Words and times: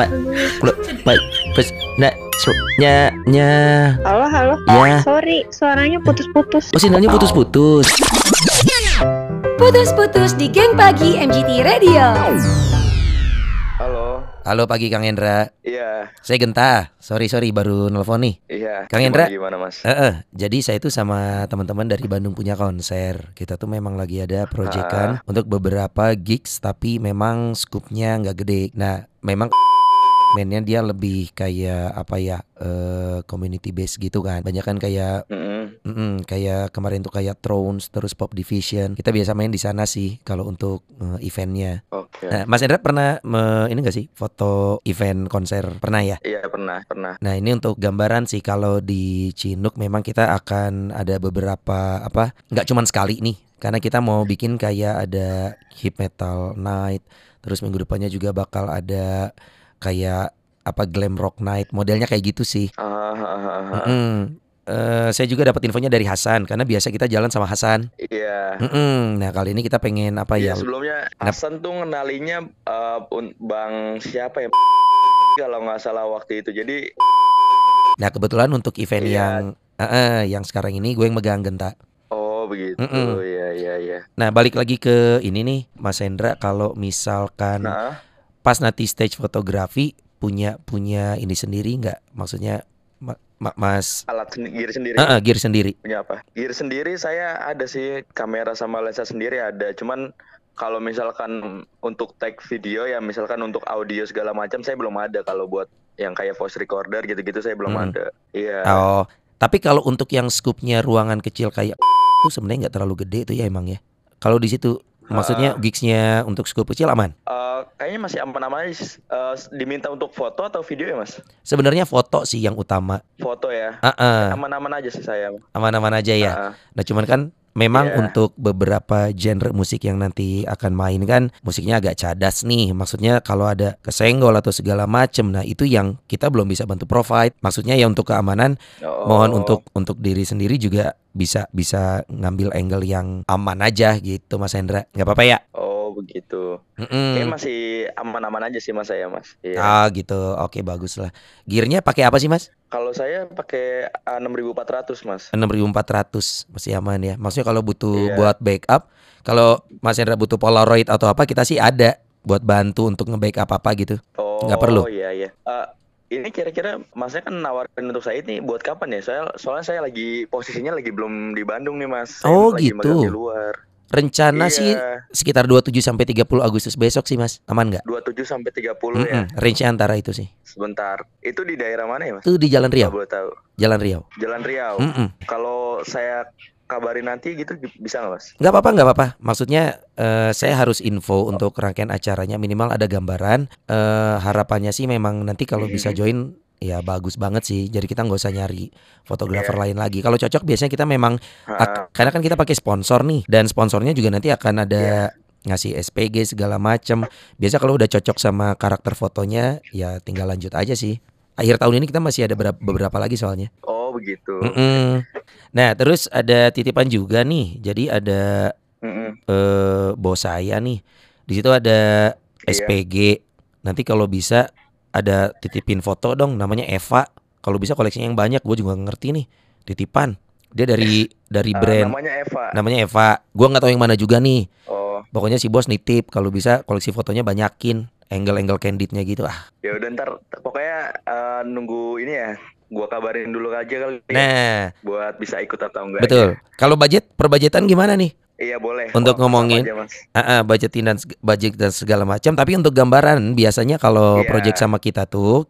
Pak, 0.00 0.08
Pak, 0.64 0.76
Pak, 1.04 1.18
Pak, 1.52 1.66
Nak, 2.00 2.14
nya, 2.80 3.12
nya. 3.28 3.52
Halo, 4.00 4.24
halo. 4.32 4.54
Ya. 4.88 5.04
Sorry, 5.04 5.44
suaranya 5.52 6.00
putus-putus. 6.00 6.72
Oh, 6.72 6.80
sinyalnya 6.80 7.12
putus-putus. 7.12 7.84
Putus-putus 9.60 10.40
di 10.40 10.48
geng 10.48 10.72
pagi 10.72 11.20
MGT 11.20 11.60
Radio. 11.60 12.16
Halo, 13.76 14.24
Halo 14.40 14.64
pagi 14.64 14.88
Kang 14.88 15.04
Hendra. 15.04 15.52
iya, 15.60 16.08
Saya 16.24 16.40
Genta. 16.40 16.96
Sorry 16.96 17.28
sorry 17.28 17.52
baru 17.52 17.92
nelpon 17.92 18.24
nih. 18.24 18.34
iya. 18.48 18.88
Kang 18.88 19.04
Gimana- 19.04 19.28
Hendra? 19.28 19.36
Gimana 19.36 19.56
mas? 19.60 19.84
Eh, 19.84 19.92
eh, 19.92 20.14
jadi 20.32 20.64
saya 20.64 20.80
itu 20.80 20.88
sama 20.88 21.44
teman-teman 21.44 21.84
dari 21.84 22.08
Bandung 22.08 22.32
punya 22.32 22.56
konser. 22.56 23.36
Kita 23.36 23.60
tuh 23.60 23.68
memang 23.68 24.00
lagi 24.00 24.16
ada 24.24 24.48
proyekan 24.48 25.20
untuk 25.28 25.44
beberapa 25.44 26.16
gigs, 26.16 26.56
tapi 26.56 26.96
memang 26.96 27.52
skupnya 27.52 28.16
nggak 28.16 28.36
gede. 28.40 28.72
Nah, 28.72 29.04
memang 29.20 29.52
mainnya 30.36 30.60
dia 30.62 30.80
lebih 30.80 31.34
kayak 31.34 31.94
apa 31.94 32.16
ya, 32.22 32.38
eh 32.60 33.18
community 33.26 33.74
base 33.74 33.98
gitu 33.98 34.22
kan. 34.22 34.42
Banyak 34.46 34.64
kan 34.64 34.76
kayak 34.78 35.26
Mm-mm. 35.26 35.82
Mm-mm, 35.82 36.12
kayak 36.28 36.70
kemarin 36.70 37.02
tuh 37.02 37.12
kayak 37.14 37.40
Thrones 37.42 37.90
terus 37.90 38.14
Pop 38.14 38.32
Division. 38.32 38.94
Kita 38.94 39.10
biasa 39.10 39.34
main 39.34 39.50
di 39.50 39.58
sana 39.58 39.84
sih 39.84 40.22
kalau 40.22 40.46
untuk 40.46 40.86
eh, 41.02 41.26
eventnya. 41.26 41.82
Oke. 41.90 42.30
Nah, 42.30 42.44
Mas 42.46 42.62
Hendra 42.62 42.78
pernah 42.78 43.18
me- 43.26 43.68
ini 43.70 43.80
gak 43.82 43.96
sih 43.96 44.06
foto 44.12 44.78
event 44.84 45.26
konser 45.26 45.66
pernah 45.82 46.02
ya? 46.04 46.16
Iya 46.22 46.46
pernah, 46.46 46.82
pernah. 46.84 47.14
Nah 47.20 47.34
ini 47.34 47.54
untuk 47.56 47.76
gambaran 47.80 48.26
sih 48.28 48.40
kalau 48.44 48.78
di 48.78 49.30
Chinuk 49.34 49.74
memang 49.76 50.04
kita 50.04 50.36
akan 50.36 50.94
ada 50.94 51.16
beberapa 51.18 52.00
apa 52.00 52.32
nggak 52.50 52.66
cuman 52.68 52.86
sekali 52.86 53.18
nih 53.20 53.36
karena 53.60 53.78
kita 53.78 54.00
mau 54.00 54.24
bikin 54.24 54.56
kayak 54.56 55.08
ada 55.08 55.54
hip 55.80 56.00
metal 56.00 56.56
night 56.56 57.04
terus 57.40 57.60
minggu 57.60 57.84
depannya 57.84 58.08
juga 58.08 58.32
bakal 58.32 58.68
ada 58.68 59.32
kayak 59.80 60.36
apa 60.60 60.84
glam 60.84 61.16
rock 61.16 61.40
night 61.40 61.72
modelnya 61.72 62.04
kayak 62.04 62.30
gitu 62.30 62.44
sih. 62.44 62.68
Ah, 62.76 62.84
ah, 63.10 63.16
ah, 63.16 63.40
ah. 63.48 63.62
Mm-mm. 63.82 64.12
Eh, 64.62 65.08
saya 65.10 65.26
juga 65.26 65.42
dapat 65.42 65.66
infonya 65.66 65.88
dari 65.88 66.04
Hasan 66.04 66.46
karena 66.46 66.62
biasa 66.62 66.88
kita 66.88 67.04
jalan 67.04 67.26
sama 67.26 67.42
Hasan. 67.44 67.90
Iya. 67.96 68.60
Mm-mm. 68.60 69.18
Nah 69.18 69.32
kali 69.32 69.50
ini 69.50 69.60
kita 69.60 69.80
pengen 69.80 70.14
apa 70.14 70.36
Iya 70.36 70.52
ya? 70.52 70.54
sebelumnya 70.54 71.10
Hasan 71.16 71.58
tuh 71.58 71.74
ngenalinya 71.74 72.44
un- 73.10 73.34
Bang 73.36 73.98
siapa 73.98 74.40
ya? 74.40 74.48
Kalau 75.34 75.64
nggak 75.64 75.80
salah 75.80 76.06
waktu 76.06 76.44
itu. 76.44 76.52
Jadi 76.52 76.92
Nah 77.96 78.08
kebetulan 78.08 78.48
untuk 78.50 78.78
event 78.78 79.02
Iya. 79.02 79.16
yang 79.16 79.42
eh, 79.74 79.84
eh, 79.84 80.18
yang 80.28 80.44
sekarang 80.44 80.72
ini 80.72 80.92
gue 80.92 81.02
yang 81.02 81.16
megang 81.16 81.42
genta. 81.42 81.74
oh 82.08 82.44
begitu. 82.44 82.78
Mm-mm. 82.78 83.16
Iya 83.18 83.48
iya 83.52 83.74
iya. 83.76 83.98
Nah 84.14 84.28
balik 84.30 84.54
lagi 84.54 84.76
ke 84.76 85.18
ini 85.20 85.40
nih 85.40 85.60
Mas 85.74 85.98
Hendra 85.98 86.34
kalau 86.34 86.74
misalkan 86.74 87.62
Nah, 87.62 87.96
pas 88.40 88.56
nanti 88.56 88.84
stage 88.84 89.14
fotografi 89.14 89.92
punya 90.16 90.60
punya 90.60 91.14
ini 91.14 91.32
sendiri 91.32 91.72
nggak? 91.76 92.12
Maksudnya 92.12 92.64
ma- 92.98 93.16
ma- 93.36 93.56
Mas 93.56 94.04
alat 94.06 94.28
sendi- 94.30 94.52
gear 94.52 94.70
sendiri. 94.70 94.96
eh, 94.96 95.06
eh, 95.06 95.20
gear 95.20 95.38
sendiri. 95.38 95.72
Punya 95.76 96.00
apa? 96.00 96.20
Gear 96.30 96.52
sendiri 96.52 96.92
saya 96.94 97.40
ada 97.42 97.64
sih 97.64 98.04
kamera 98.10 98.52
sama 98.52 98.80
lensa 98.80 99.02
sendiri 99.02 99.36
ada. 99.36 99.72
Cuman 99.72 100.12
kalau 100.52 100.76
misalkan 100.76 101.64
untuk 101.80 102.12
take 102.16 102.36
video 102.44 102.84
ya 102.84 103.00
misalkan 103.00 103.40
untuk 103.40 103.64
audio 103.64 104.04
segala 104.04 104.30
macam 104.30 104.60
saya 104.60 104.76
belum 104.76 104.92
ada 104.94 105.20
kalau 105.20 105.44
buat 105.44 105.68
yang 105.96 106.12
kayak 106.12 106.32
voice 106.34 106.56
recorder 106.56 107.00
gitu-gitu 107.02 107.40
saya 107.40 107.52
belum 107.54 107.72
Hmm. 107.72 107.84
ada. 107.86 108.04
Iya. 108.30 108.60
Oh 108.66 109.04
tapi 109.36 109.56
kalau 109.56 109.80
untuk 109.82 110.08
yang 110.10 110.28
scoopnya 110.28 110.80
ruangan 110.80 111.16
kecil 111.18 111.48
kayak 111.48 111.80
itu 112.20 112.28
sebenarnya 112.28 112.68
nggak 112.68 112.74
terlalu 112.74 112.94
gede 113.00 113.24
itu 113.24 113.32
ya 113.34 113.44
emang 113.44 113.64
ya. 113.64 113.80
Kalau 114.16 114.36
di 114.36 114.52
situ 114.52 114.76
maksudnya 115.02 115.56
gigsnya 115.56 116.22
untuk 116.22 116.44
scoop 116.44 116.68
kecil 116.68 116.86
aman. 116.86 117.16
Kayaknya 117.74 118.00
masih 118.00 118.18
aman-aman 118.20 118.58
aja. 118.62 118.74
sih. 118.74 118.98
Eh, 119.00 119.34
diminta 119.52 119.88
untuk 119.88 120.10
foto 120.10 120.42
atau 120.42 120.60
video 120.60 120.86
ya 120.86 120.96
mas? 120.96 121.18
Sebenarnya 121.40 121.84
foto 121.84 122.22
sih 122.22 122.38
yang 122.38 122.54
utama. 122.54 123.00
Foto 123.16 123.48
ya. 123.48 123.78
Ah, 123.80 124.32
Aman-aman 124.32 124.76
aja 124.76 124.88
sih 124.88 125.02
saya. 125.02 125.30
aman-aman 125.50 125.94
aja 125.96 126.12
ya. 126.12 126.32
Ah, 126.32 126.52
Nah 126.72 126.82
cuman 126.82 127.04
kan 127.04 127.20
memang 127.50 127.90
Iya. 127.90 127.96
untuk 127.98 128.30
beberapa 128.36 129.10
genre 129.10 129.50
musik 129.50 129.82
yang 129.82 129.98
nanti 129.98 130.46
akan 130.46 130.70
main 130.70 131.02
kan 131.02 131.22
musiknya 131.42 131.82
agak 131.82 131.98
cadas 131.98 132.46
nih. 132.46 132.70
Maksudnya 132.70 133.18
kalau 133.20 133.50
ada 133.50 133.74
kesenggol 133.80 134.32
atau 134.32 134.50
segala 134.50 134.86
macem, 134.86 135.34
nah 135.34 135.42
itu 135.42 135.66
yang 135.66 135.98
kita 136.06 136.30
belum 136.30 136.46
bisa 136.46 136.62
bantu 136.62 136.86
provide. 136.86 137.34
Maksudnya 137.40 137.74
ya 137.74 137.90
untuk 137.90 138.06
keamanan, 138.06 138.54
oh. 138.80 139.04
mohon 139.04 139.34
untuk 139.34 139.66
untuk 139.74 139.98
diri 139.98 140.22
sendiri 140.22 140.56
juga 140.56 140.94
bisa 141.10 141.50
bisa 141.50 142.06
ngambil 142.06 142.54
angle 142.54 142.86
yang 142.86 143.26
aman 143.26 143.58
aja 143.60 143.98
gitu, 143.98 144.38
Mas 144.38 144.54
Hendra. 144.54 144.86
nggak 144.94 145.02
apa-apa 145.04 145.24
ya? 145.26 145.38
Oh 145.50 145.69
begitu. 145.92 146.58
Mm-mm. 146.74 147.14
Kayaknya 147.14 147.28
masih 147.28 147.58
aman-aman 147.94 148.46
aja 148.46 148.58
sih 148.58 148.70
mas 148.70 148.86
saya 148.86 149.06
mas. 149.06 149.34
Iya. 149.40 149.58
Ah 149.58 149.86
gitu, 149.88 150.16
oke 150.34 150.60
bagus 150.60 150.94
lah. 150.94 151.10
Gearnya 151.44 151.80
pakai 151.80 152.04
apa 152.04 152.16
sih 152.16 152.26
Mas? 152.26 152.48
Kalau 152.66 152.90
saya 152.90 153.26
pakai 153.26 153.86
ah, 154.02 154.18
6400 154.18 155.02
mas. 155.04 155.22
6400 155.30 156.46
masih 156.48 156.72
aman 156.74 157.00
ya. 157.00 157.14
Maksudnya 157.14 157.44
kalau 157.44 157.60
butuh 157.60 157.92
Iya. 157.92 158.14
buat 158.14 158.36
backup, 158.38 158.82
kalau 159.20 159.58
Mas 159.78 159.96
Hendra 159.96 160.14
butuh 160.14 160.36
Polaroid 160.36 160.86
atau 160.86 161.06
apa, 161.06 161.24
kita 161.24 161.42
sih 161.42 161.56
ada 161.56 161.98
buat 162.20 162.40
bantu 162.40 162.86
untuk 162.86 163.08
nge-backup 163.08 163.48
apa 163.48 163.70
gitu. 163.74 163.96
Oh 164.14 164.44
Nggak 164.44 164.60
perlu. 164.60 164.82
iya 164.86 165.10
iya. 165.10 165.28
Eh, 165.40 165.66
ini 166.10 166.28
kira-kira 166.28 166.82
masnya 166.90 167.22
kan 167.22 167.34
nawarin 167.34 167.86
untuk 167.86 168.02
saya 168.02 168.18
ini 168.18 168.38
buat 168.38 168.60
kapan 168.60 168.92
ya? 168.92 169.00
Saya 169.00 169.20
soalnya 169.34 169.62
saya 169.64 169.80
lagi 169.80 170.26
posisinya 170.26 170.74
lagi 170.74 170.90
belum 170.90 171.32
di 171.32 171.42
Bandung 171.42 171.78
nih 171.78 171.86
mas. 171.86 172.18
Saya 172.18 172.30
Oh, 172.30 172.50
lagi 172.50 172.70
gitu. 172.70 172.92
di 173.00 173.08
luar. 173.08 173.54
Rencana 173.90 174.46
Iya. 174.46 174.54
sih 174.54 174.70
sekitar 175.12 175.44
27 175.44 175.82
sampai 175.82 176.06
30 176.06 176.24
Agustus 176.40 176.74
besok 176.74 177.04
sih 177.04 177.14
Mas. 177.14 177.42
Aman 177.44 177.68
nggak? 177.68 177.82
27 177.82 178.22
sampai 178.24 178.50
30 178.50 178.70
ya. 179.02 179.26
Mm-mm, 179.26 179.34
Range 179.34 179.62
antara 179.64 179.94
itu 179.94 180.10
sih. 180.10 180.30
Sebentar. 180.40 181.02
Itu 181.18 181.42
di 181.42 181.54
daerah 181.54 181.84
mana 181.84 182.02
ya 182.02 182.12
mas? 182.14 182.22
Itu 182.22 182.36
di 182.36 182.46
Jalan 182.46 182.70
Riau. 182.70 182.88
boleh 182.88 183.06
tahu. 183.06 183.30
Jalan 183.56 183.78
Riau. 183.78 184.06
Jalan 184.16 184.42
Riau. 184.42 184.74
Mm-mm. 184.78 185.06
Kalau 185.24 185.82
saya 185.82 186.30
kabarin 186.64 187.02
nanti 187.04 187.34
gitu 187.34 187.52
bisa 187.76 187.98
nggak 187.98 188.12
mas? 188.12 188.24
Nggak 188.36 188.52
apa-apa, 188.52 188.70
nggak 188.72 188.86
apa-apa. 188.86 189.06
Maksudnya 189.18 189.62
eh, 189.92 190.30
saya 190.30 190.54
harus 190.54 190.78
info 190.78 191.26
untuk 191.26 191.50
rangkaian 191.52 191.90
acaranya 191.90 192.36
minimal 192.36 192.70
ada 192.70 192.86
gambaran. 192.86 193.50
Eh, 193.66 194.16
harapannya 194.18 194.70
sih 194.70 194.86
memang 194.86 195.22
nanti 195.22 195.44
kalau 195.44 195.66
bisa 195.66 195.90
Mhm. 195.90 195.96
join 195.96 196.18
ya 196.60 196.78
bagus 196.80 197.16
banget 197.16 197.42
sih. 197.42 197.66
Jadi 197.66 197.88
kita 197.88 198.04
nggak 198.04 198.20
usah 198.20 198.30
nyari 198.30 198.68
fotografer 199.02 199.56
Iya. 199.56 199.60
lain 199.64 199.76
lagi. 199.76 199.98
Kalau 199.98 200.14
cocok 200.14 200.44
biasanya 200.44 200.68
kita 200.68 200.84
memang 200.84 201.16
ak- 201.46 201.90
karena 201.90 202.12
kan 202.12 202.20
kita 202.20 202.36
pakai 202.36 202.52
sponsor 202.52 203.00
nih 203.02 203.24
dan 203.26 203.48
sponsornya 203.48 203.90
juga 203.90 204.12
nanti 204.12 204.28
akan 204.28 204.54
ada 204.60 204.78
Iya. 204.78 205.02
ngasih 205.42 205.72
SPG 205.74 206.28
segala 206.28 206.60
macem. 206.60 207.08
Biasa 207.34 207.56
kalau 207.56 207.74
udah 207.74 207.88
cocok 207.88 208.16
sama 208.16 208.52
karakter 208.54 208.92
fotonya 208.92 209.64
ya 209.70 209.96
tinggal 209.98 210.28
lanjut 210.28 210.52
aja 210.52 210.76
sih. 210.76 211.00
Akhir 211.32 211.56
tahun 211.56 211.80
ini 211.80 211.88
kita 211.88 211.98
masih 211.98 212.28
ada 212.28 212.36
beberapa, 212.36 212.60
beberapa 212.60 212.96
lagi 213.00 213.16
soalnya. 213.16 213.48
oh 213.64 213.88
begitu. 213.90 214.38
Mm-mm. 214.38 215.00
Nah 215.50 215.72
terus 215.72 216.06
ada 216.06 216.52
titipan 216.52 216.86
juga 216.86 217.24
nih. 217.24 217.56
Jadi 217.58 217.88
ada 217.88 218.52
Mm-mm. 218.78 219.10
eh 219.24 219.88
bos 219.96 220.20
saya 220.20 220.60
nih. 220.60 220.84
Di 221.24 221.32
situ 221.34 221.48
ada 221.48 222.12
Iya. 222.44 222.52
SPG. 222.54 223.24
Nanti 223.60 223.80
kalau 223.80 224.04
bisa 224.04 224.52
ada 224.90 225.30
titipin 225.34 225.78
foto 225.78 226.12
dong 226.12 226.34
namanya 226.34 226.64
Eva. 226.64 227.06
Kalau 227.40 227.56
bisa 227.56 227.72
koleksinya 227.72 228.04
yang 228.04 228.14
banyak, 228.14 228.40
gue 228.40 228.56
juga 228.56 228.74
ngerti 228.74 229.12
nih. 229.12 229.26
Titipan. 229.64 230.18
Dia 230.50 230.66
dari 230.66 231.06
dari 231.30 231.52
Eh, 231.52 231.56
brand 231.56 231.88
namanya 231.88 232.12
Eva. 232.18 232.44
namanya 232.52 232.78
Eva. 232.80 233.08
Gua 233.30 233.46
nggak 233.48 233.62
tahu 233.62 233.70
yang 233.70 233.80
mana 233.80 233.94
juga 233.94 234.18
nih. 234.18 234.50
Oh, 234.66 234.98
Pokoknya 235.06 235.38
si 235.38 235.46
bos 235.46 235.64
nitip 235.64 236.08
kalau 236.08 236.28
bisa 236.28 236.62
koleksi 236.62 236.90
fotonya 236.90 237.22
banyakin. 237.22 237.86
Angle-angle 238.10 238.58
candidnya 238.58 239.06
gitu 239.06 239.22
ah. 239.22 239.46
ya 239.62 239.70
udah 239.70 239.86
ntar 239.94 240.10
pokoknya 240.36 240.78
eh, 241.00 241.40
nunggu 241.46 241.98
ini 241.98 242.10
ya. 242.12 242.34
Gua 242.66 242.86
kabarin 242.86 243.30
dulu 243.30 243.50
aja 243.50 243.66
kali 243.80 243.98
ya, 244.06 244.14
Nah, 244.14 244.58
buat 244.80 245.14
bisa 245.16 245.38
ikut 245.38 245.58
atau 245.58 245.86
enggak. 245.86 246.02
betul. 246.02 246.28
Kalau 246.54 246.74
budget 246.74 247.06
perbajetan 247.14 247.66
gimana 247.66 247.94
nih? 247.94 248.10
Iya 248.40 248.56
boleh. 248.56 248.88
Untuk 248.96 249.20
Oh, 249.20 249.28
ngomongin. 249.28 249.60
aja, 249.62 249.76
Mas. 249.76 249.92
Ah, 250.16 250.40
ah, 250.40 250.40
budgetin 250.40 250.88
dan 250.88 250.96
budget 251.20 251.60
dan 251.60 251.68
segala 251.70 252.08
macam. 252.08 252.32
Tapi 252.32 252.56
untuk 252.56 252.72
gambaran 252.72 253.36
biasanya 253.36 253.76
kalau 253.76 254.24
Iya. 254.24 254.28
project 254.32 254.56
sama 254.56 254.80
kita 254.80 255.04
tuh 255.04 255.44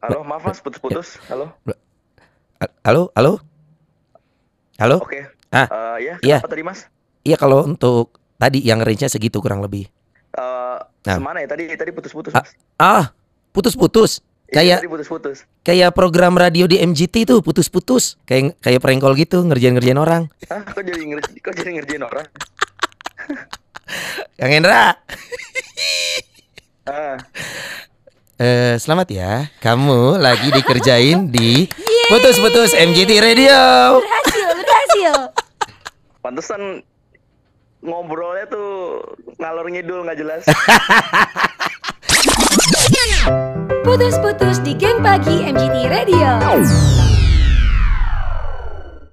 Halo, 0.00 0.22
maaf 0.22 0.42
Mas, 0.42 0.58
putus-putus. 0.58 1.18
Halo. 1.26 1.54
halo, 2.82 3.10
halo, 3.14 3.32
halo. 4.78 4.96
Oke. 4.98 5.26
Ah, 5.50 5.66
Eh, 5.98 5.98
ya, 6.00 6.14
iya. 6.22 6.36
apa 6.38 6.46
tadi 6.46 6.62
Mas? 6.62 6.86
Iya 7.22 7.36
kalau 7.36 7.62
untuk 7.62 8.18
tadi 8.34 8.62
yang 8.62 8.82
range-nya 8.82 9.06
segitu 9.06 9.38
kurang 9.38 9.62
lebih. 9.62 9.86
Eh, 10.32 10.78
Nah. 11.02 11.16
semana 11.18 11.42
ya 11.42 11.46
tadi 11.46 11.70
tadi 11.74 11.90
putus-putus, 11.90 12.30
Ah. 12.32 12.46
Ah, 12.78 13.04
putus-putus. 13.52 14.22
Iya, 14.52 14.76
Kayak 14.76 14.78
putus-putus. 14.86 15.48
kayak 15.62 15.90
program 15.92 16.36
radio 16.36 16.68
di 16.68 16.76
MGT 16.76 17.24
itu 17.24 17.40
putus-putus. 17.40 18.20
Kayak 18.22 18.60
kayak 18.60 18.78
prank 18.78 19.00
call 19.00 19.16
gitu 19.16 19.40
ngerjain-ngerjain 19.40 19.96
orang. 19.96 20.28
Hah, 20.46 20.60
kok 20.62 20.84
jadi 20.84 21.00
ngerjain 21.00 21.40
kok 21.40 21.52
jadi 21.52 21.70
ngerjain 21.74 22.02
orang? 22.02 22.26
Kang 24.36 24.52
Hendra. 24.52 24.92
Ah, 26.82 27.14
Eh, 28.36 28.74
selamat 28.74 29.06
ya. 29.08 29.46
Kamu 29.56 30.18
lagi 30.18 30.50
dikerjain 30.50 31.30
di 31.30 31.70
Putus-putus 32.10 32.74
MGT 32.74 33.22
Radio. 33.22 33.60
Berhasil, 33.96 34.48
berhasil. 34.58 35.14
pantesan 36.18 36.82
ngobrolnya 37.78 38.46
tuh 38.46 38.98
ngalor 39.38 39.70
ngidul 39.70 40.02
nggak 40.02 40.18
jelas. 40.18 40.42
Putus-putus 43.92 44.64
di 44.64 44.72
geng 44.72 45.04
pagi 45.04 45.44
MGT 45.52 45.76
Radio. 45.92 47.11